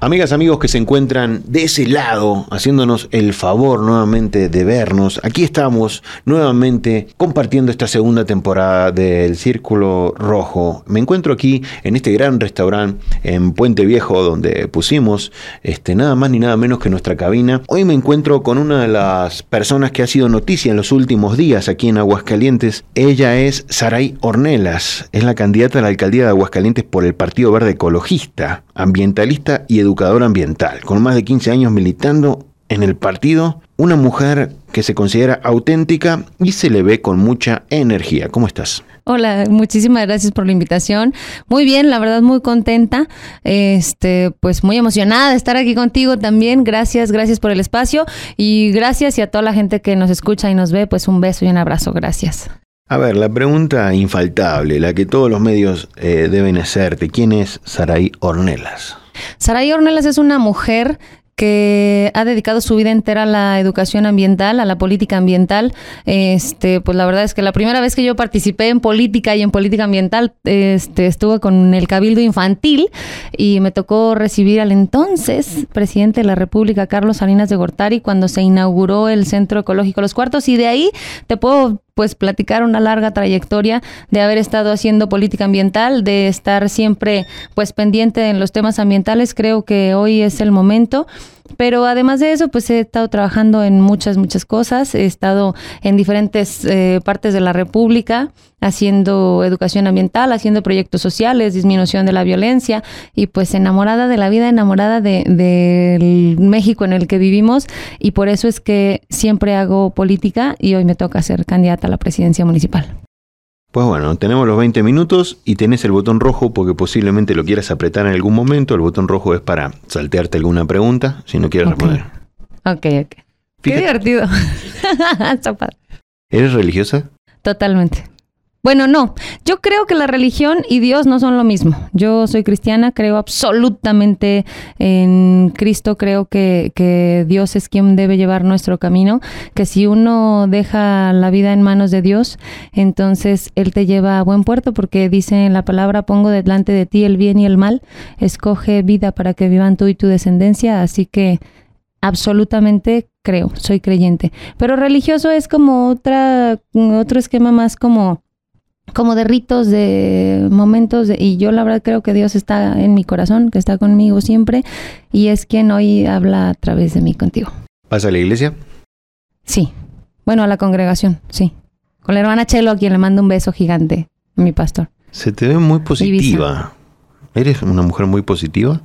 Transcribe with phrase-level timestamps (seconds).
[0.00, 5.42] Amigas, amigos que se encuentran de ese lado, haciéndonos el favor nuevamente de vernos, aquí
[5.42, 10.84] estamos nuevamente compartiendo esta segunda temporada del Círculo Rojo.
[10.86, 15.32] Me encuentro aquí en este gran restaurante en Puente Viejo donde pusimos
[15.64, 17.62] este, nada más ni nada menos que nuestra cabina.
[17.66, 21.36] Hoy me encuentro con una de las personas que ha sido noticia en los últimos
[21.36, 22.84] días aquí en Aguascalientes.
[22.94, 27.50] Ella es Saray Ornelas, es la candidata a la alcaldía de Aguascalientes por el Partido
[27.50, 33.60] Verde Ecologista, ambientalista y educadora ambiental, con más de 15 años militando en el partido,
[33.76, 38.28] una mujer que se considera auténtica y se le ve con mucha energía.
[38.28, 38.84] ¿Cómo estás?
[39.04, 41.14] Hola, muchísimas gracias por la invitación.
[41.48, 43.08] Muy bien, la verdad muy contenta,
[43.42, 46.62] este, pues muy emocionada de estar aquí contigo también.
[46.62, 48.04] Gracias, gracias por el espacio
[48.36, 51.22] y gracias y a toda la gente que nos escucha y nos ve, pues un
[51.22, 51.92] beso y un abrazo.
[51.92, 52.50] Gracias.
[52.90, 57.60] A ver, la pregunta infaltable, la que todos los medios eh, deben hacerte, ¿quién es
[57.64, 58.96] Saraí Ornelas?
[59.38, 60.98] Saray Ornelas es una mujer
[61.38, 65.72] que ha dedicado su vida entera a la educación ambiental, a la política ambiental.
[66.04, 69.42] Este, pues la verdad es que la primera vez que yo participé en política y
[69.42, 72.88] en política ambiental, este, estuve con el Cabildo Infantil
[73.36, 78.26] y me tocó recibir al entonces presidente de la República, Carlos Salinas de Gortari, cuando
[78.26, 80.90] se inauguró el Centro Ecológico Los Cuartos y de ahí
[81.28, 83.82] te puedo pues platicar una larga trayectoria
[84.12, 89.34] de haber estado haciendo política ambiental, de estar siempre pues pendiente en los temas ambientales.
[89.34, 91.08] Creo que hoy es el momento.
[91.56, 94.94] Pero además de eso, pues he estado trabajando en muchas, muchas cosas.
[94.94, 101.54] He estado en diferentes eh, partes de la República haciendo educación ambiental, haciendo proyectos sociales,
[101.54, 102.82] disminución de la violencia
[103.14, 107.66] y pues enamorada de la vida, enamorada del de, México en el que vivimos
[107.98, 111.90] y por eso es que siempre hago política y hoy me toca ser candidata a
[111.90, 112.98] la presidencia municipal.
[113.78, 117.70] Pues bueno, tenemos los 20 minutos y tenés el botón rojo porque posiblemente lo quieras
[117.70, 118.74] apretar en algún momento.
[118.74, 122.02] El botón rojo es para saltearte alguna pregunta si no quieres responder.
[122.64, 123.22] Ok, ok.
[123.62, 124.22] Qué divertido.
[126.28, 127.08] ¿Eres religiosa?
[127.42, 128.02] Totalmente.
[128.60, 129.14] Bueno, no,
[129.44, 131.76] yo creo que la religión y Dios no son lo mismo.
[131.92, 134.44] Yo soy cristiana, creo absolutamente
[134.80, 139.20] en Cristo, creo que, que, Dios es quien debe llevar nuestro camino,
[139.54, 142.38] que si uno deja la vida en manos de Dios,
[142.72, 146.84] entonces Él te lleva a buen puerto, porque dice en la palabra, pongo delante de
[146.84, 147.82] ti el bien y el mal,
[148.18, 151.38] escoge vida para que vivan tú y tu descendencia, así que
[152.00, 154.32] absolutamente creo, soy creyente.
[154.56, 158.22] Pero religioso es como otra, otro esquema más como
[158.94, 163.04] como de ritos, de momentos, y yo la verdad creo que Dios está en mi
[163.04, 164.64] corazón, que está conmigo siempre,
[165.12, 167.50] y es quien hoy habla a través de mí contigo.
[167.90, 168.54] ¿Vas a la iglesia?
[169.44, 169.70] Sí.
[170.24, 171.52] Bueno, a la congregación, sí.
[172.02, 174.90] Con la hermana Chelo, a quien le mando un beso gigante, mi pastor.
[175.10, 176.74] Se te ve muy positiva.
[177.34, 178.82] ¿Eres una mujer muy positiva?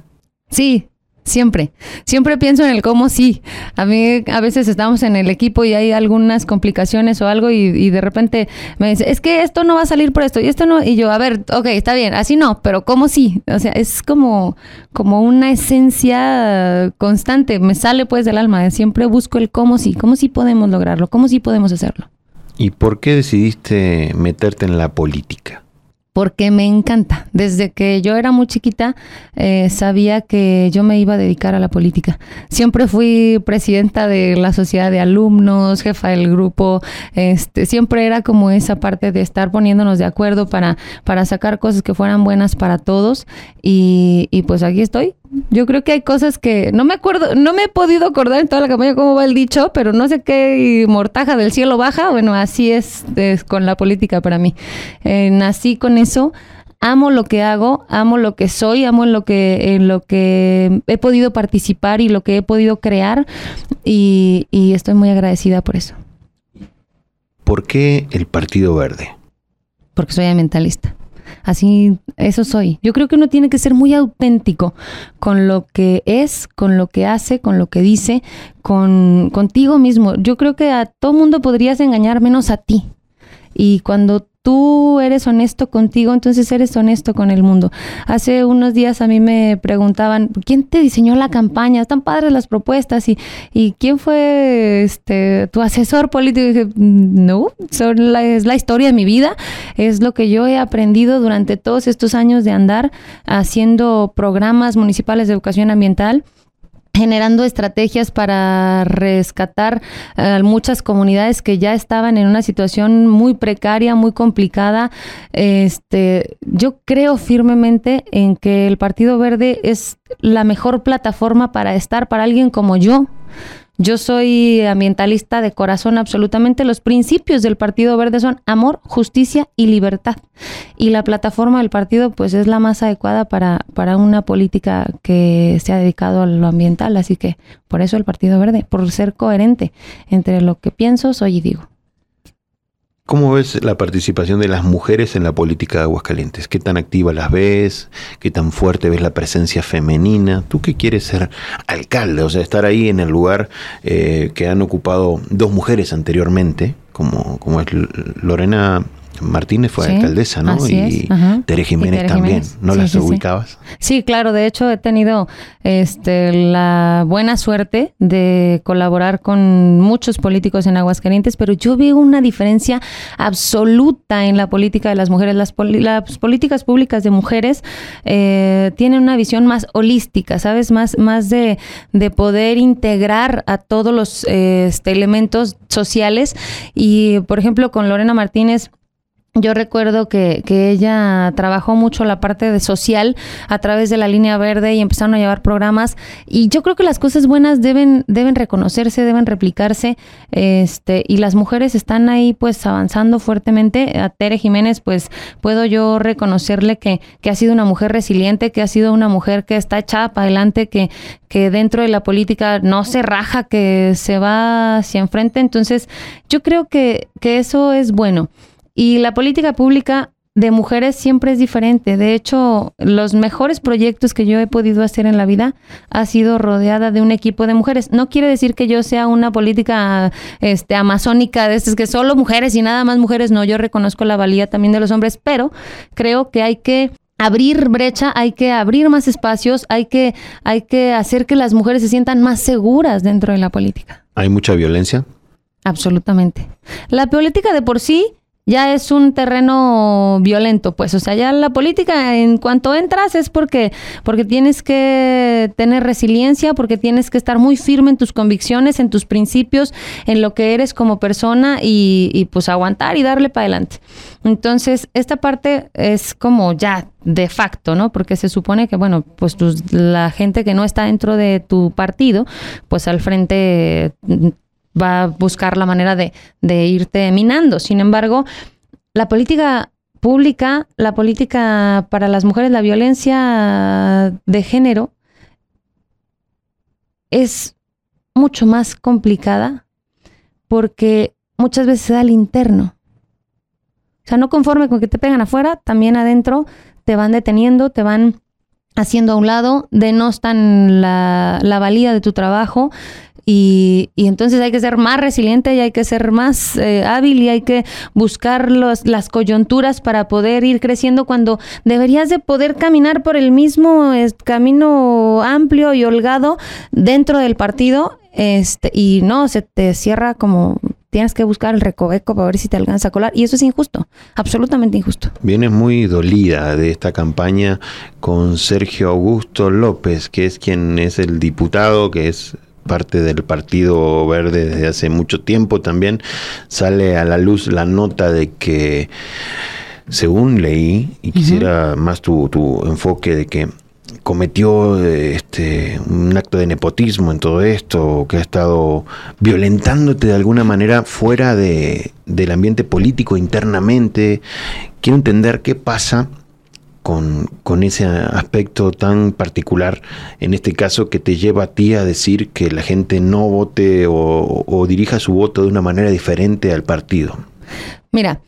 [0.50, 0.88] Sí,
[1.24, 1.72] Siempre,
[2.06, 3.42] siempre pienso en el cómo sí.
[3.76, 7.90] A mí a veces estamos en el equipo y hay algunas complicaciones o algo y,
[7.90, 10.66] de repente me dice, es que esto no va a salir por esto y esto
[10.66, 10.84] no.
[10.84, 13.42] Y yo, a ver, ok, está bien, así no, pero cómo sí.
[13.48, 14.58] O sea, es como,
[14.92, 18.70] como una esencia constante, me sale pues del alma.
[18.72, 22.10] Siempre busco el cómo sí, cómo sí podemos lograrlo, cómo sí podemos hacerlo.
[22.58, 25.63] ¿Y por qué decidiste meterte en la política?
[26.14, 27.28] Porque me encanta.
[27.34, 28.96] Desde que yo era muy chiquita
[29.36, 32.20] eh, sabía que yo me iba a dedicar a la política.
[32.50, 36.82] Siempre fui presidenta de la sociedad de alumnos, jefa del grupo.
[37.16, 41.82] Este, siempre era como esa parte de estar poniéndonos de acuerdo para, para sacar cosas
[41.82, 43.26] que fueran buenas para todos.
[43.64, 45.16] Y, y pues aquí estoy
[45.50, 48.48] yo creo que hay cosas que no me acuerdo, no me he podido acordar en
[48.48, 52.12] toda la campaña cómo va el dicho, pero no sé qué mortaja del cielo baja.
[52.12, 53.04] Bueno, así es,
[53.48, 54.56] con la política para mí.
[55.04, 56.34] Eh, nací con eso.
[56.80, 60.82] Amo lo que hago, amo lo que soy, amo en lo que, en lo que
[60.88, 63.26] he podido participar y lo que he podido crear
[63.86, 65.96] y, y estoy muy agradecida por eso.
[67.46, 69.16] ¿Por qué el Partido Verde?
[69.94, 70.94] Porque soy ambientalista.
[71.44, 72.80] Así, eso soy.
[72.82, 74.74] Yo creo que uno tiene que ser muy auténtico
[75.20, 78.24] con lo que es, con lo que hace, con lo que dice,
[78.62, 80.16] con contigo mismo.
[80.16, 82.84] Yo creo que a todo mundo podrías engañar menos a ti.
[83.54, 87.72] Y cuando tú eres honesto contigo, entonces eres honesto con el mundo.
[88.06, 91.82] Hace unos días a mí me preguntaban, ¿quién te diseñó la campaña?
[91.82, 93.18] Están padres las propuestas y,
[93.54, 96.46] y quién fue este tu asesor político.
[96.46, 99.38] Dije, no, son la, es la historia de mi vida,
[99.78, 102.92] es lo que yo he aprendido durante todos estos años de andar
[103.26, 106.26] haciendo programas municipales de educación ambiental
[106.96, 109.82] generando estrategias para rescatar
[110.16, 114.92] a eh, muchas comunidades que ya estaban en una situación muy precaria, muy complicada.
[115.32, 122.08] Este, yo creo firmemente en que el Partido Verde es la mejor plataforma para estar
[122.08, 123.08] para alguien como yo,
[123.84, 126.64] yo soy ambientalista de corazón absolutamente.
[126.64, 130.16] Los principios del Partido Verde son amor, justicia y libertad.
[130.78, 135.60] Y la plataforma del partido pues es la más adecuada para, para una política que
[135.62, 136.96] se ha dedicado a lo ambiental.
[136.96, 137.38] Así que
[137.68, 139.74] por eso el Partido Verde, por ser coherente
[140.10, 141.73] entre lo que pienso, soy y digo.
[143.06, 146.48] ¿Cómo ves la participación de las mujeres en la política de Aguascalientes?
[146.48, 147.90] ¿Qué tan activa las ves?
[148.20, 150.42] ¿Qué tan fuerte ves la presencia femenina?
[150.48, 151.30] ¿Tú qué quieres ser
[151.68, 152.24] alcalde?
[152.24, 153.50] O sea, estar ahí en el lugar
[153.84, 157.68] eh, que han ocupado dos mujeres anteriormente, como, como es
[158.22, 158.86] Lorena
[159.22, 160.58] Martínez fue alcaldesa, ¿no?
[160.68, 161.08] y
[161.46, 162.44] Tere Jiménez también.
[162.62, 163.58] ¿No las ubicabas?
[163.80, 164.04] Sí.
[164.04, 164.34] claro.
[164.34, 165.28] De hecho, he tenido
[165.64, 172.22] este, la buena suerte de colaborar con muchos políticos en Aguascalientes, pero yo veo una
[172.22, 172.82] diferencia
[173.18, 175.36] absoluta en la política de las mujeres.
[175.36, 177.64] Las, políticas públicas de mujeres
[178.06, 180.72] eh, tienen una visión más holística, ¿sabes?
[180.72, 181.58] Más, más de,
[181.92, 186.36] de poder integrar a todos los este, elementos sociales.
[186.74, 188.72] Y, por ejemplo, con Lorena Martínez,
[189.36, 193.16] yo recuerdo que, que, ella trabajó mucho la parte de social
[193.48, 195.98] a través de la línea verde y empezaron a llevar programas.
[196.28, 199.98] Y yo creo que las cosas buenas deben, deben reconocerse, deben replicarse.
[200.30, 203.98] Este, y las mujeres están ahí pues avanzando fuertemente.
[204.00, 205.10] A Tere Jiménez, pues
[205.42, 209.46] puedo yo reconocerle que, que ha sido una mujer resiliente, que ha sido una mujer
[209.46, 210.92] que está echada para adelante, que,
[211.28, 215.40] que dentro de la política no se raja, que se va hacia enfrente.
[215.40, 215.90] Entonces,
[216.30, 218.30] yo creo que, que eso es bueno.
[218.76, 221.96] Y la política pública de mujeres siempre es diferente.
[221.96, 225.54] De hecho, los mejores proyectos que yo he podido hacer en la vida
[225.90, 227.92] ha sido rodeada de un equipo de mujeres.
[227.92, 232.56] No quiere decir que yo sea una política este, amazónica de estas que solo mujeres
[232.56, 233.30] y nada más mujeres.
[233.30, 235.52] No, yo reconozco la valía también de los hombres, pero
[235.94, 240.94] creo que hay que abrir brecha, hay que abrir más espacios, hay que, hay que
[240.94, 244.06] hacer que las mujeres se sientan más seguras dentro de la política.
[244.16, 245.06] ¿Hay mucha violencia?
[245.64, 246.50] Absolutamente.
[246.90, 248.14] La política de por sí
[248.46, 253.30] ya es un terreno violento, pues, o sea, ya la política en cuanto entras es
[253.30, 253.72] porque
[254.04, 258.90] porque tienes que tener resiliencia, porque tienes que estar muy firme en tus convicciones, en
[258.90, 259.74] tus principios,
[260.06, 263.78] en lo que eres como persona y, y pues aguantar y darle para adelante.
[264.26, 267.92] Entonces, esta parte es como ya de facto, ¿no?
[267.92, 269.38] Porque se supone que, bueno, pues
[269.72, 272.26] la gente que no está dentro de tu partido,
[272.68, 273.94] pues al frente
[274.80, 276.12] va a buscar la manera de,
[276.68, 277.60] irte minando.
[277.60, 278.26] Sin embargo,
[278.94, 284.92] la política pública, la política para las mujeres, la violencia de género
[287.10, 287.56] es
[288.16, 289.66] mucho más complicada
[290.48, 292.76] porque muchas veces se da al interno.
[294.06, 296.46] O sea, no conforme con que te pegan afuera, también adentro
[296.84, 298.23] te van deteniendo, te van
[298.76, 302.72] haciendo a un lado, denostan la, la valía de tu trabajo,
[303.26, 307.22] y, y, entonces hay que ser más resiliente y hay que ser más eh, hábil
[307.22, 312.56] y hay que buscar los, las coyunturas para poder ir creciendo cuando deberías de poder
[312.56, 313.94] caminar por el mismo
[314.26, 316.38] camino amplio y holgado
[316.72, 320.60] dentro del partido este y no se te cierra como
[320.94, 323.12] tienes que buscar el recoveco para ver si te alcanza a colar.
[323.16, 325.10] Y eso es injusto, absolutamente injusto.
[325.24, 327.60] Vienes muy dolida de esta campaña
[328.00, 334.08] con Sergio Augusto López, que es quien es el diputado, que es parte del Partido
[334.08, 336.02] Verde desde hace mucho tiempo también,
[336.48, 338.90] sale a la luz la nota de que,
[339.90, 343.50] según leí, y quisiera más tu, tu enfoque de que
[344.02, 348.86] cometió este un acto de nepotismo en todo esto, que ha estado
[349.20, 354.22] violentándote de alguna manera fuera de, del ambiente político internamente.
[354.82, 356.10] Quiero entender qué pasa
[356.84, 359.82] con, con, ese aspecto tan particular,
[360.20, 363.86] en este caso, que te lleva a ti a decir que la gente no vote
[363.88, 367.18] o, dirija su voto de una manera diferente al partido?
[367.92, 368.22] Mira,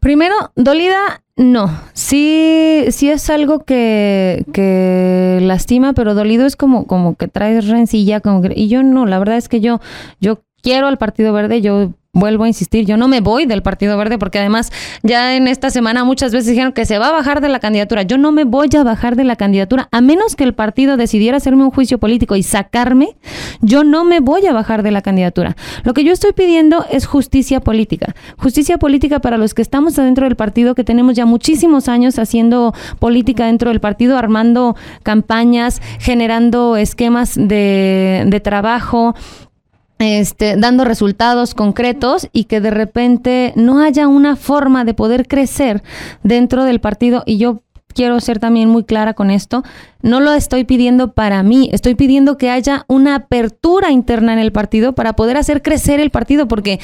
[0.00, 1.70] primero, dolida, no.
[1.94, 8.20] Sí, sí es algo que, que lastima, pero dolido es como, como que traes rencilla,
[8.20, 9.80] como y yo no, la verdad es que yo,
[10.20, 13.96] yo quiero al Partido Verde, yo vuelvo a insistir, yo no me voy del Partido
[13.96, 14.72] Verde porque además
[15.02, 18.02] ya en esta semana muchas veces dijeron que se va a bajar de la candidatura.
[18.02, 21.36] Yo no me voy a bajar de la candidatura a menos que el partido decidiera
[21.36, 23.16] hacerme un juicio político y sacarme.
[23.60, 25.56] Yo no me voy a bajar de la candidatura.
[25.84, 28.14] Lo que yo estoy pidiendo es justicia política.
[28.36, 32.74] Justicia política para los que estamos adentro del partido, que tenemos ya muchísimos años haciendo
[32.98, 39.14] política dentro del partido, armando campañas, generando esquemas de, de trabajo,
[39.98, 45.82] este, dando resultados concretos y que de repente no haya una forma de poder crecer
[46.22, 47.22] dentro del partido.
[47.26, 47.62] Y yo
[47.98, 49.64] quiero ser también muy clara con esto,
[50.02, 54.52] no lo estoy pidiendo para mí, estoy pidiendo que haya una apertura interna en el
[54.52, 56.78] partido para poder hacer crecer el partido, porque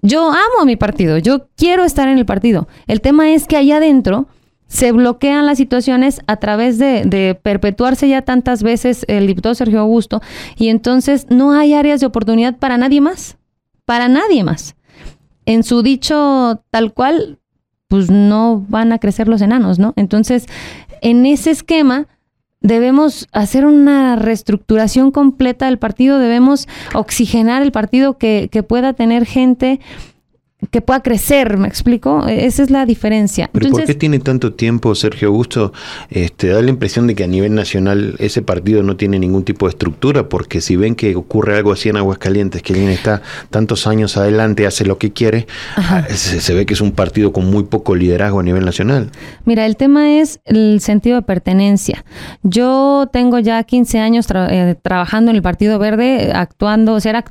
[0.00, 2.66] yo amo a mi partido, yo quiero estar en el partido.
[2.86, 4.26] El tema es que allá adentro
[4.68, 10.20] se bloquean las situaciones a través de, perpetuarse ya tantas veces el diputado Sergio Augusto
[10.56, 13.38] y entonces no hay áreas de oportunidad para nadie más,
[13.84, 14.76] para nadie más.
[15.46, 17.38] En su dicho tal cual,
[17.88, 19.94] pues no van a crecer los enanos, ¿no?
[19.96, 20.46] Entonces,
[21.00, 22.06] en ese esquema
[22.60, 29.24] debemos hacer una reestructuración completa del partido, debemos oxigenar el partido que, que pueda tener
[29.24, 29.80] gente
[30.72, 32.26] que pueda crecer, ¿me explico?
[32.26, 33.48] Esa es la diferencia.
[33.52, 35.72] ¿Pero por qué tiene tanto tiempo Sergio Augusto?
[36.10, 39.66] Este, da la impresión de que a nivel nacional ese partido no tiene ningún tipo
[39.66, 43.86] de estructura, porque si ven que ocurre algo así en Aguascalientes, que alguien está tantos
[43.86, 45.46] años adelante, hace lo que quiere,
[45.76, 49.12] ah, se, ve que es un partido con muy poco liderazgo a nivel nacional.
[49.44, 52.04] Mira, el tema es el sentido de pertenencia.
[52.42, 57.22] Yo tengo ya 15 años eh, trabajando en el Partido Verde, actuando, ser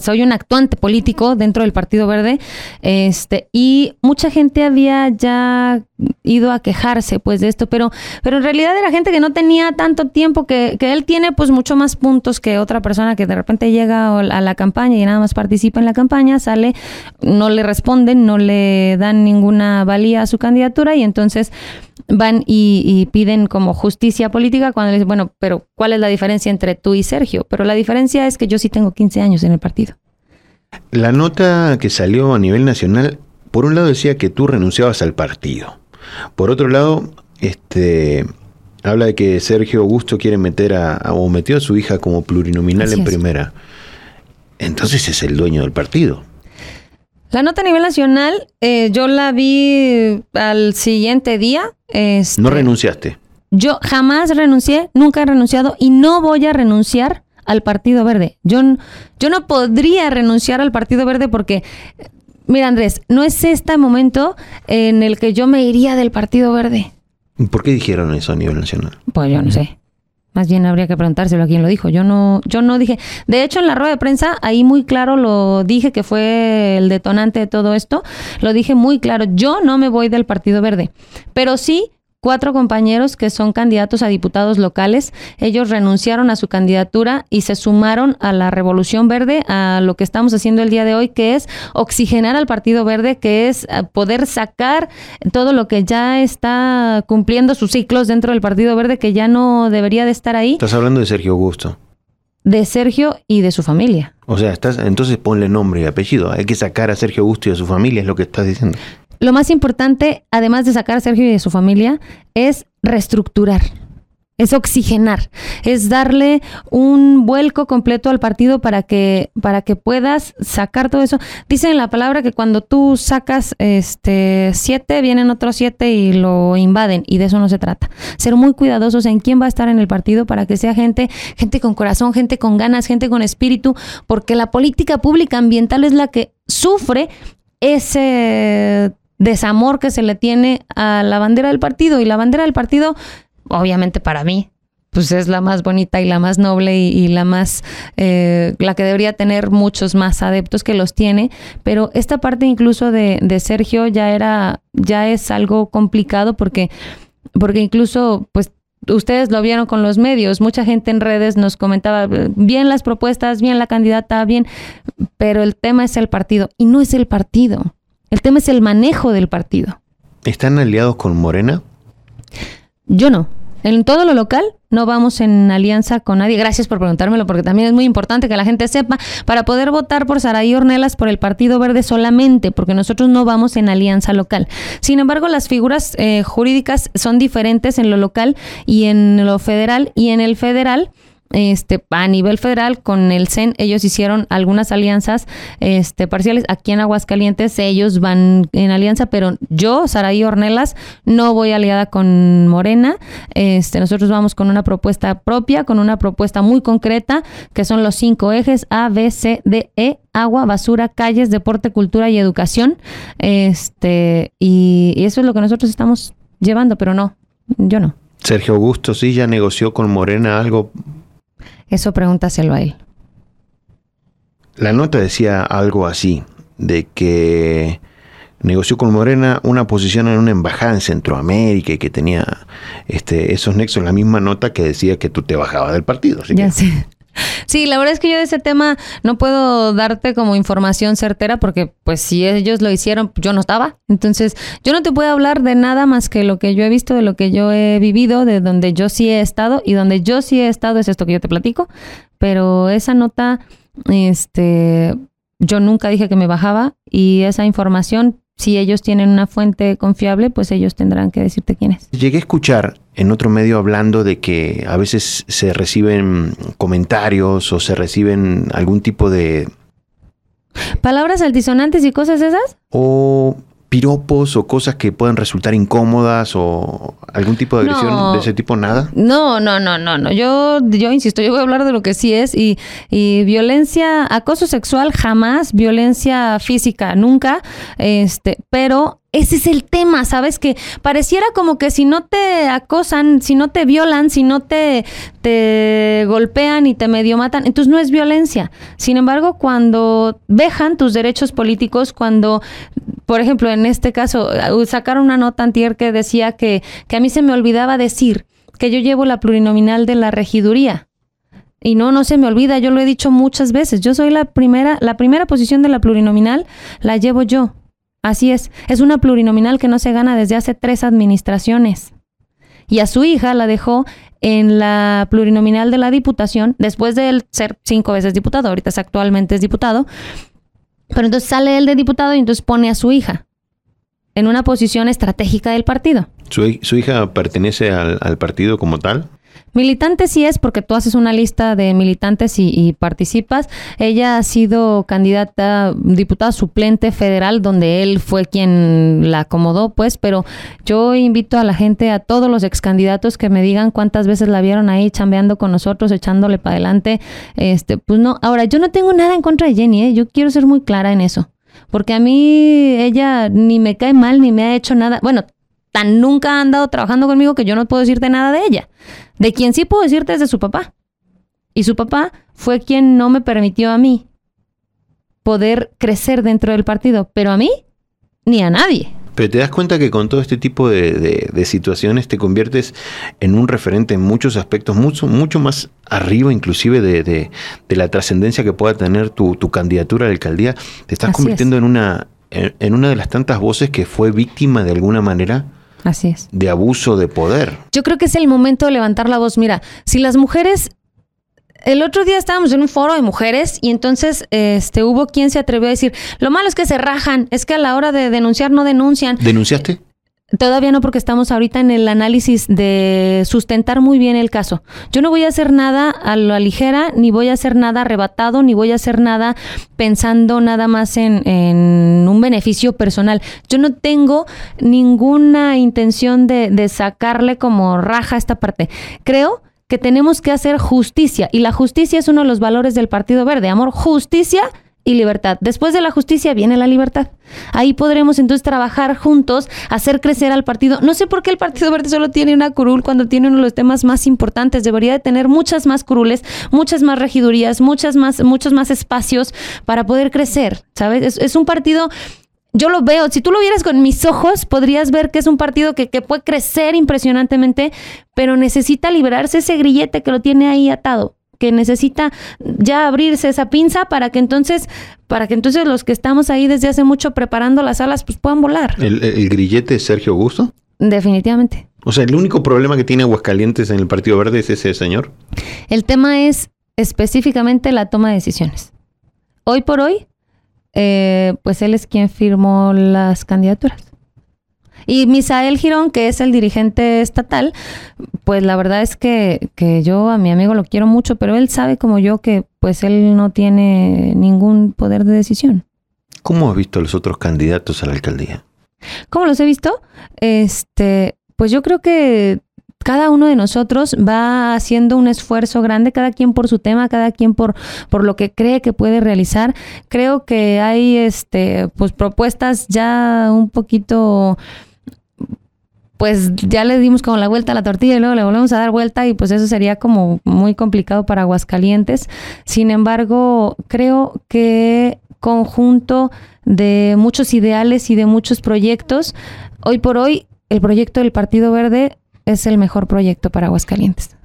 [0.00, 2.38] soy un actuante político dentro del Partido Verde
[2.84, 5.82] este, y mucha gente había ya
[6.22, 7.90] ido a quejarse pues de esto, pero,
[8.22, 11.50] pero en realidad era gente que no tenía tanto tiempo, que, que él tiene pues
[11.50, 15.18] mucho más puntos que otra persona que de repente llega a la campaña y nada
[15.18, 16.74] más participa en la campaña, sale,
[17.22, 21.52] no le responden, no le dan ninguna valía a su candidatura y entonces
[22.08, 26.08] van y, y, piden como justicia política cuando le dicen, bueno, pero ¿cuál es la
[26.08, 27.46] diferencia entre tú y Sergio?
[27.48, 29.94] Pero la diferencia es que yo sí tengo 15 años en el partido.
[30.90, 33.18] La nota que salió a nivel nacional,
[33.50, 35.78] por un lado decía que tú renunciabas al partido.
[36.34, 38.26] Por otro lado, este
[38.82, 42.92] habla de que Sergio Augusto quiere meter a, o metió a su hija como plurinominal
[42.92, 43.52] en primera.
[44.58, 46.22] Entonces es el dueño del partido.
[47.30, 51.64] La nota a nivel nacional, eh, yo la vi al siguiente día.
[51.88, 53.18] Este, ¿No renunciaste?
[53.50, 58.38] Yo jamás renuncié, nunca he renunciado y no voy a renunciar al Partido Verde.
[58.42, 58.60] Yo,
[59.18, 61.62] yo no podría renunciar al Partido Verde porque,
[62.46, 64.36] mira Andrés, no es este momento
[64.66, 66.92] en el que yo me iría del Partido Verde.
[67.50, 68.98] ¿Por qué dijeron eso a nivel nacional?
[69.12, 69.78] Pues yo no sé.
[70.34, 71.88] Más bien habría que preguntárselo a quién lo dijo.
[71.88, 72.98] Yo no, yo no dije.
[73.28, 76.88] De hecho, en la rueda de prensa, ahí muy claro lo dije que fue el
[76.88, 78.02] detonante de todo esto.
[78.40, 79.26] Lo dije muy claro.
[79.32, 80.90] Yo no me voy del Partido Verde.
[81.34, 81.92] Pero sí
[82.24, 85.12] cuatro compañeros que son candidatos a diputados locales.
[85.36, 90.04] Ellos renunciaron a su candidatura y se sumaron a la Revolución Verde, a lo que
[90.04, 93.82] estamos haciendo el día de hoy, que es oxigenar al Partido Verde, que es eh,
[93.92, 94.88] poder sacar
[95.32, 99.68] todo lo que ya está cumpliendo sus ciclos dentro del Partido Verde, que ya no
[99.68, 100.52] debería de estar ahí.
[100.54, 101.76] Estás hablando de Sergio Augusto
[102.44, 104.14] de Sergio y de su familia.
[104.26, 106.30] O sea, estás, entonces ponle nombre y apellido.
[106.30, 108.78] Hay que sacar a Sergio Augusto y a su familia, es lo que estás diciendo.
[109.24, 111.98] Lo más importante, además de sacar a Sergio y de su familia,
[112.34, 113.62] es reestructurar,
[114.36, 115.30] es oxigenar,
[115.62, 121.18] es darle un vuelco completo al partido para que, para que puedas sacar todo eso.
[121.48, 127.02] Dicen la palabra que cuando tú sacas este siete, vienen otros siete y lo invaden,
[127.06, 127.88] y de eso no se trata.
[128.18, 131.08] Ser muy cuidadosos en quién va a estar en el partido para que sea gente,
[131.38, 133.74] gente con corazón, gente con ganas, gente con espíritu,
[134.06, 137.08] porque la política pública ambiental es la que sufre
[137.60, 142.00] ese desamor que se le tiene a la bandera del partido.
[142.00, 142.94] Y la bandera del partido,
[143.48, 144.50] obviamente para mí,
[144.90, 147.64] pues es la más bonita y la más noble y, la más,
[147.96, 151.30] eh, la que debería tener muchos más adeptos que los tiene.
[151.62, 156.70] Pero esta parte incluso de, de Sergio ya era, ya es algo complicado porque,
[157.32, 158.52] porque incluso, pues
[158.88, 163.40] ustedes lo vieron con los medios, mucha gente en redes nos comentaba bien las propuestas,
[163.40, 164.46] bien la candidata, bien,
[165.16, 167.74] pero el tema es el partido y no es el partido.
[168.14, 169.80] El tema es el manejo del partido.
[170.24, 171.62] ¿Están aliados con Morena?
[172.86, 173.26] Yo no.
[173.64, 176.36] En todo lo local no vamos en alianza con nadie.
[176.36, 180.06] Gracias por preguntármelo, porque también es muy importante que la gente sepa para poder votar
[180.06, 184.46] por Saraí Ornelas por el Partido Verde solamente, porque nosotros no vamos en alianza local.
[184.78, 189.90] Sin embargo, las figuras eh, jurídicas son diferentes en lo local y en lo federal.
[189.96, 190.92] Y en el federal
[191.34, 195.26] este, a nivel federal con el CEN, ellos hicieron algunas alianzas
[195.60, 196.44] este, parciales.
[196.48, 202.48] Aquí en Aguascalientes ellos van en alianza, pero yo, Saraí Ornelas, no voy aliada con
[202.48, 202.96] Morena.
[203.34, 207.22] Este, nosotros vamos con una propuesta propia, con una propuesta muy concreta,
[207.52, 212.08] que son los cinco ejes A, B, C, D, E, agua, basura, calles, deporte, cultura
[212.10, 212.78] y educación.
[213.18, 217.16] Este, y, y eso es lo que nosotros estamos llevando, pero no,
[217.58, 217.94] yo no.
[218.18, 220.70] Sergio Augusto sí ya negoció con Morena algo.
[221.68, 222.76] Eso pregúntaselo a él.
[224.56, 226.22] La nota decía algo así,
[226.58, 227.80] de que
[228.40, 232.24] negoció con Morena una posición en una embajada en Centroamérica y que tenía
[232.86, 236.22] este, esos nexos, la misma nota que decía que tú te bajabas del partido.
[236.22, 236.86] Así Ya que- sé.
[237.46, 241.38] Sí, la verdad es que yo de ese tema no puedo darte como información certera
[241.38, 243.78] porque pues si ellos lo hicieron, yo no estaba.
[243.88, 246.94] Entonces, yo no te puedo hablar de nada más que lo que yo he visto,
[246.94, 250.22] de lo que yo he vivido, de donde yo sí he estado y donde yo
[250.22, 251.68] sí he estado es esto que yo te platico.
[252.18, 253.40] Pero esa nota,
[253.90, 254.94] este,
[255.38, 260.30] yo nunca dije que me bajaba y esa información, si ellos tienen una fuente confiable,
[260.30, 261.90] pues ellos tendrán que decirte quién es.
[261.90, 267.60] Llegué a escuchar en otro medio hablando de que a veces se reciben comentarios o
[267.60, 269.48] se reciben algún tipo de
[270.80, 272.56] Palabras altisonantes y cosas esas.
[272.70, 273.36] o
[273.68, 278.12] piropos o cosas que puedan resultar incómodas o algún tipo de agresión No.
[278.12, 278.88] de ese tipo, nada.
[278.94, 280.12] No, no, no, no, no.
[280.12, 282.56] Yo, yo insisto, yo voy a hablar de lo que sí es y,
[282.88, 287.42] y violencia, acoso sexual jamás, violencia física nunca,
[287.76, 290.40] este, pero ese es el tema, ¿sabes?
[290.40, 294.84] Que pareciera como que si no te acosan, si no te violan, si no te,
[295.22, 298.50] te golpean y te medio matan, entonces no es violencia.
[298.76, 302.42] Sin embargo, cuando vejan tus derechos políticos, cuando,
[303.06, 307.00] por ejemplo, en este caso, uh, sacaron una nota antier que decía que, que a
[307.00, 308.26] mí se me olvidaba decir
[308.58, 310.88] que yo llevo la plurinominal de la regiduría.
[311.62, 313.80] Y no, no se me olvida, yo lo he dicho muchas veces.
[313.80, 316.46] Yo soy la primera, la primera posición de la plurinominal
[316.80, 317.54] la llevo yo.
[318.04, 318.50] Así es.
[318.68, 321.94] Es una plurinominal que no se gana desde hace tres administraciones.
[322.68, 323.86] Y a su hija la dejó
[324.20, 329.34] en la plurinominal de la Diputación, después de él ser cinco veces diputado, ahorita actualmente
[329.34, 329.86] es diputado.
[330.88, 333.26] Pero entonces sale él de diputado y entonces pone a su hija
[334.14, 336.08] en una posición estratégica del partido.
[336.30, 339.08] ¿Su, hi- su hija pertenece al, al partido como tal?
[339.54, 343.48] Militante sí es porque tú haces una lista de militantes y, participas.
[343.78, 350.24] Ella ha sido candidata, diputada suplente federal, donde él fue quien la acomodó, pues, pero
[350.66, 354.28] yo invito a la gente, a todos los ex candidatos que me digan cuántas veces
[354.28, 357.00] la vieron ahí chambeando con nosotros, echándole para adelante.
[357.36, 359.94] Este, pues no, ahora yo no tengo nada en contra de Jenny, ¿eh?
[359.94, 361.28] yo quiero ser muy clara en eso.
[361.70, 365.00] Porque a mí ella ni me cae mal ni me ha hecho nada.
[365.02, 365.24] Bueno,
[365.74, 368.68] tan nunca ha andado trabajando conmigo que yo no puedo decirte nada de ella.
[369.18, 370.72] De quien sí puedo decirte es de su papá.
[371.52, 374.06] Y su papá fue quien no me permitió a mí
[375.24, 377.50] poder crecer dentro del partido, pero a mí
[378.24, 378.94] ni a nadie.
[379.16, 382.72] Pero te das cuenta que con todo este tipo de, de- de situaciones te conviertes
[383.18, 387.30] en un referente en muchos aspectos, mucho, mucho más arriba inclusive de,
[387.68, 390.54] la trascendencia que pueda tener tu, tu candidatura a la alcaldía.
[390.86, 394.12] Te estás Así convirtiendo en una, en, en una de las tantas voces que fue
[394.12, 395.46] víctima de alguna manera
[395.84, 396.28] Así es.
[396.32, 397.58] de abuso de poder.
[397.70, 399.38] Yo creo que es el momento de levantar la voz.
[399.38, 400.70] Mira, si las mujeres
[401.64, 405.38] el otro día estábamos en un foro de mujeres y entonces este hubo quien se
[405.38, 408.10] atrevió a decir, lo malo es que se rajan, es que a la hora de
[408.10, 409.16] denunciar no denuncian.
[409.20, 409.80] ¿Denunciaste?
[410.38, 414.62] Todavía no, porque estamos ahorita en el análisis de sustentar muy bien el caso.
[414.90, 418.42] Yo no voy a hacer nada a la ligera, ni voy a hacer nada arrebatado,
[418.42, 419.36] ni voy a hacer nada
[419.76, 423.20] pensando nada más en, un beneficio personal.
[423.50, 424.24] Yo no tengo
[424.60, 428.70] ninguna intención de, de sacarle como raja a esta parte.
[429.04, 432.88] Creo que tenemos que hacer justicia, y la justicia es uno de los valores del
[432.88, 433.50] Partido Verde.
[433.50, 434.42] Amor, justicia
[434.84, 435.38] y libertad.
[435.40, 437.08] Después de la justicia viene la libertad.
[437.52, 440.80] Ahí podremos entonces trabajar juntos, hacer crecer al partido.
[440.82, 443.42] No sé por qué el Partido Verde solo tiene una curul cuando tiene uno de
[443.42, 444.62] los temas más importantes.
[444.62, 449.86] Debería de tener muchas más curules, muchas más regidurías, muchas más, muchos más espacios para
[449.86, 450.62] poder crecer.
[450.74, 451.02] ¿Sabes?
[451.02, 451.88] Es, es un partido
[452.56, 455.36] yo lo veo, si tú lo vieras con mis ojos, podrías ver que es un
[455.36, 457.72] partido que, que, puede crecer impresionantemente,
[458.14, 463.50] pero necesita liberarse ese grillete que lo tiene ahí atado, que necesita ya abrirse esa
[463.50, 464.68] pinza para que entonces,
[465.06, 468.40] para que entonces los que estamos ahí desde hace mucho preparando las alas, pues puedan
[468.40, 468.76] volar.
[468.78, 470.52] ¿El, el grillete es Sergio Augusto?
[470.78, 471.68] Definitivamente.
[471.84, 475.12] O sea, el único problema que tiene Aguascalientes en el Partido Verde es ese señor.
[475.68, 478.72] El tema es específicamente la toma de decisiones.
[479.44, 480.06] Hoy por hoy,
[480.72, 483.93] eh, pues él es quien firmó las candidaturas.
[484.86, 487.52] Y Misael Girón, que es el dirigente estatal,
[488.24, 491.48] pues la verdad es que, que yo a mi amigo lo quiero mucho, pero él
[491.48, 495.64] sabe como yo que pues él no tiene ningún poder de decisión.
[496.22, 498.44] ¿Cómo has visto los otros candidatos a la alcaldía?
[499.10, 499.82] ¿Cómo los he visto?
[500.16, 502.40] Este, pues yo creo que
[502.84, 507.10] cada uno de nosotros va haciendo un esfuerzo grande, cada quien por su tema, cada
[507.12, 507.54] quien por,
[507.88, 509.54] por lo que cree que puede realizar.
[509.88, 514.38] Creo que hay este, pues propuestas ya un poquito
[515.96, 518.58] pues ya le dimos como la vuelta a la tortilla y luego le volvemos a
[518.58, 522.08] dar vuelta y pues eso sería como muy complicado para Aguascalientes.
[522.44, 526.10] Sin embargo, creo que conjunto
[526.44, 529.14] de muchos ideales y de muchos proyectos,
[529.62, 534.16] hoy por hoy el proyecto del Partido Verde es el mejor proyecto para Aguascalientes.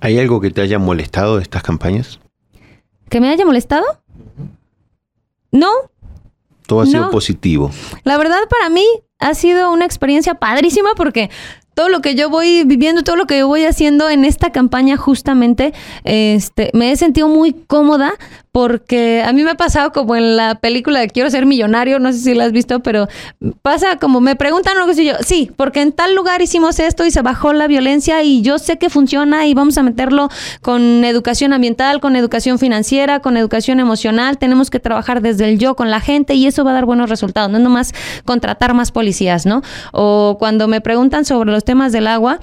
[0.00, 2.20] ¿Hay algo que te haya molestado de estas campañas?
[3.08, 3.84] ¿Que me haya molestado?
[5.50, 5.68] No.
[6.68, 7.70] Todo ha sido positivo.
[8.04, 8.84] La verdad para mí
[9.18, 11.30] ha sido una experiencia padrísima porque
[11.72, 14.98] todo lo que yo voy viviendo, todo lo que yo voy haciendo en esta campaña
[14.98, 15.72] justamente,
[16.04, 18.12] este, me he sentido muy cómoda
[18.52, 22.12] porque a mí me ha pasado como en la película de Quiero ser millonario, no
[22.12, 23.08] sé si la has visto, pero
[23.62, 27.10] pasa como me preguntan que sé yo, sí, porque en tal lugar hicimos esto y
[27.10, 30.28] se bajó la violencia y yo sé que funciona y vamos a meterlo
[30.62, 35.74] con educación ambiental, con educación financiera, con educación emocional, tenemos que trabajar desde el yo
[35.74, 37.92] con la gente y eso va a dar buenos resultados, no es nomás
[38.24, 39.62] contratar más policías, ¿no?
[39.92, 42.40] O cuando me preguntan sobre los temas del agua,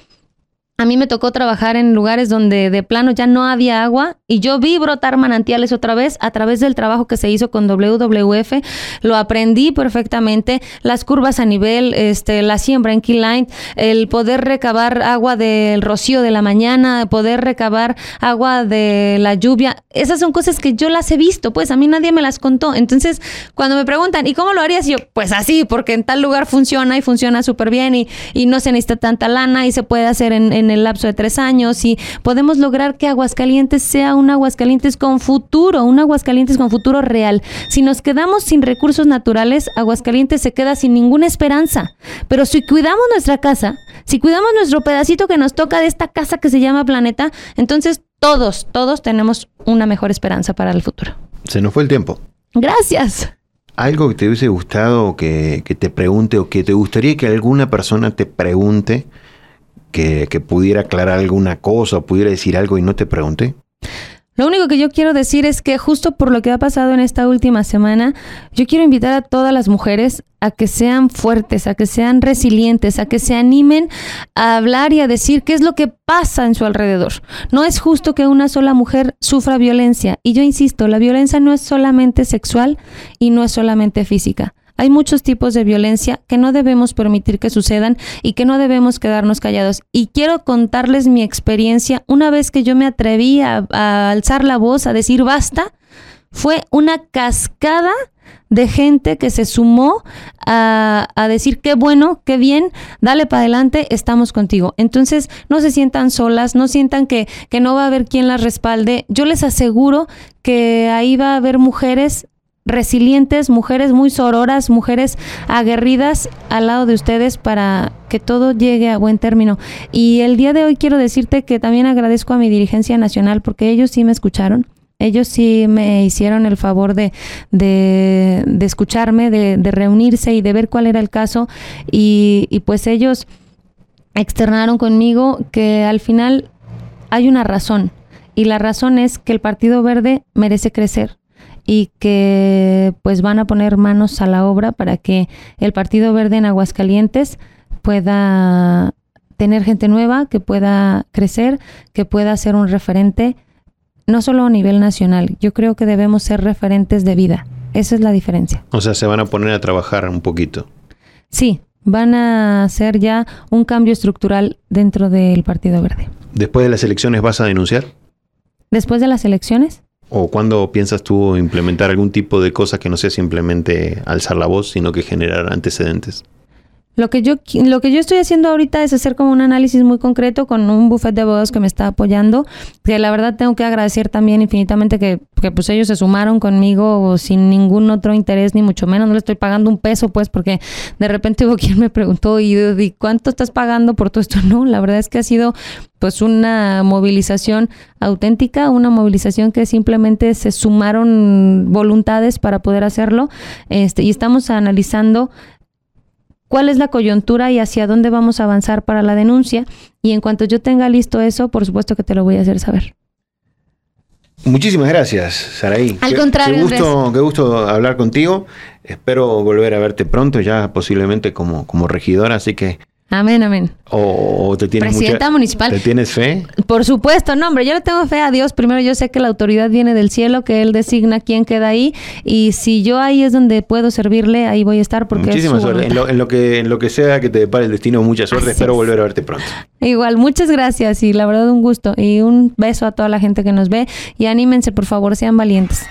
[0.78, 4.42] a mí me tocó trabajar en lugares donde de plano ya no había agua y
[4.42, 8.54] yo vi brotar manantiales otra vez a través del trabajo que se hizo con WWF.
[9.02, 10.62] Lo aprendí perfectamente.
[10.82, 16.22] Las curvas a nivel, este, la siembra en Keyline, el poder recabar agua del rocío
[16.22, 19.84] de la mañana, poder recabar agua de la lluvia.
[19.92, 22.76] Esas son cosas que yo las he visto, pues a mí nadie me las contó.
[22.76, 23.22] Entonces,
[23.54, 24.88] cuando me preguntan, ¿y cómo lo harías?
[24.88, 28.60] Yo, pues así, porque en tal lugar funciona y funciona súper bien y, y, no
[28.60, 31.84] se necesita tanta lana y se puede hacer en en el lapso de tres años
[31.86, 37.42] y podemos lograr que Aguascalientes sea un Aguascalientes con futuro, un Aguascalientes con futuro real.
[37.70, 41.96] Si nos quedamos sin recursos naturales, Aguascalientes se queda sin ninguna esperanza.
[42.28, 43.76] Pero si cuidamos nuestra casa,
[44.06, 48.02] si cuidamos nuestro pedacito que nos toca de esta casa que se llama planeta, entonces
[48.20, 51.16] todos, todos tenemos una mejor esperanza para el futuro.
[51.46, 52.20] Se nos fue el tiempo.
[52.54, 53.34] Gracias.
[53.76, 57.70] ¿Algo que te hubiese gustado que, que, te pregunte o que te gustaría que alguna
[57.70, 59.06] persona te pregunte
[59.96, 63.56] que, pudiera aclarar alguna cosa o pudiera decir algo y no te pregunté?
[64.36, 67.00] Lo único que yo quiero decir es que justo por lo que ha pasado en
[67.00, 68.14] esta última semana,
[68.52, 73.00] yo quiero invitar a todas las mujeres a que sean fuertes, a que sean resilientes,
[73.00, 73.88] a que se animen
[74.36, 77.14] a hablar y a decir qué es lo que pasa en su alrededor.
[77.54, 80.20] No es justo que una sola mujer sufra violencia.
[80.22, 82.78] Y yo insisto, la violencia no es solamente sexual
[83.18, 84.54] y no es solamente física.
[84.78, 89.00] Hay muchos tipos de violencia que no debemos permitir que sucedan y que no debemos
[89.00, 89.82] quedarnos callados.
[89.92, 92.04] Y quiero contarles mi experiencia.
[92.08, 93.66] Una vez que yo me atreví a,
[94.12, 95.74] alzar la voz, a decir basta,
[96.32, 97.92] fue una cascada
[98.50, 100.04] de gente que se sumó
[100.46, 104.74] a, decir qué bueno, qué bien, dale para adelante, estamos contigo.
[104.78, 108.42] Entonces, no se sientan solas, no sientan que, que no va a haber quien las
[108.42, 109.06] respalde.
[109.08, 110.08] Yo les aseguro
[110.42, 112.28] que ahí va a haber mujeres
[112.66, 118.98] resilientes, mujeres muy sororas, mujeres aguerridas al lado de ustedes para que todo llegue a
[118.98, 119.60] buen término.
[119.92, 123.70] Y el día de hoy quiero decirte que también agradezco a mi dirigencia nacional porque
[123.70, 124.66] ellos sí me escucharon.
[124.98, 127.12] Ellos sí me hicieron el favor de,
[127.52, 131.48] de, escucharme, de, reunirse y de ver cuál era el caso.
[131.92, 133.28] Y pues ellos
[134.16, 136.50] externaron conmigo que al final
[137.10, 137.92] hay una razón.
[138.36, 141.18] Y la razón es que el Partido Verde merece crecer
[141.66, 146.38] y que pues van a poner manos a la obra para que el Partido Verde
[146.38, 147.40] en Aguascalientes
[147.82, 148.94] pueda
[149.38, 151.60] tener gente nueva, que pueda crecer,
[151.94, 153.36] que pueda ser un referente,
[154.08, 157.48] no solo a nivel nacional, yo creo que debemos ser referentes de vida.
[157.74, 158.64] Esa es la diferencia.
[158.72, 160.68] O sea, se van a poner a trabajar un poquito.
[161.30, 166.10] Sí, van a hacer ya un cambio estructural dentro del Partido Verde.
[166.34, 167.86] ¿Después de las elecciones vas a denunciar?
[168.72, 169.84] ¿Después de las elecciones?
[170.10, 174.46] ¿O cuándo piensas tú implementar algún tipo de cosa que no sea simplemente alzar la
[174.46, 176.24] voz, sino que generar antecedentes?
[176.96, 180.00] Lo que yo lo que yo estoy haciendo ahorita es hacer como un análisis muy
[180.00, 182.46] concreto con un buffet de abogados que me está apoyando,
[182.84, 187.18] que la verdad tengo que agradecer también infinitamente que, que pues ellos se sumaron conmigo
[187.18, 190.62] sin ningún otro interés ni mucho menos, no le estoy pagando un peso pues porque
[190.98, 194.80] de repente hubo quien me preguntó y, cuánto estás pagando por todo esto, no, la
[194.80, 195.54] verdad es que ha sido
[196.00, 203.30] pues una movilización auténtica, una movilización que simplemente se sumaron voluntades para poder hacerlo,
[203.70, 205.32] este y estamos analizando
[206.48, 209.66] cuál es la coyuntura y hacia dónde vamos a avanzar para la denuncia.
[210.02, 212.60] Y en cuanto yo tenga listo eso, por supuesto que te lo voy a hacer
[212.60, 212.96] saber.
[214.44, 215.98] Muchísimas gracias, Saraí.
[216.02, 218.46] Al contrario, qué gusto, qué gusto hablar contigo.
[218.84, 222.80] Espero volver a verte pronto, ya posiblemente como, como regidora, así que
[223.10, 223.72] Amén, amén.
[223.92, 225.72] ¿O, te tienes Presidenta municipal.
[225.72, 226.46] ¿Te tienes fe?
[226.66, 228.52] Por supuesto, no, hombre, yo le tengo fe a Dios.
[228.52, 231.94] Primero, yo sé que la autoridad viene del cielo, que Él designa quién queda ahí.
[232.24, 235.86] Y si yo ahí es donde puedo servirle, ahí voy a estar porque Muchísima suerte.
[235.86, 238.52] En lo, que, en lo que sea que te depare el destino, mucha suerte.
[238.52, 239.46] Espero volver a verte pronto.
[239.80, 241.94] Igual, muchas gracias y la verdad un gusto.
[241.96, 243.88] Y un beso a toda la gente que nos ve.
[244.18, 245.86] Y anímense, por favor, sean valientes.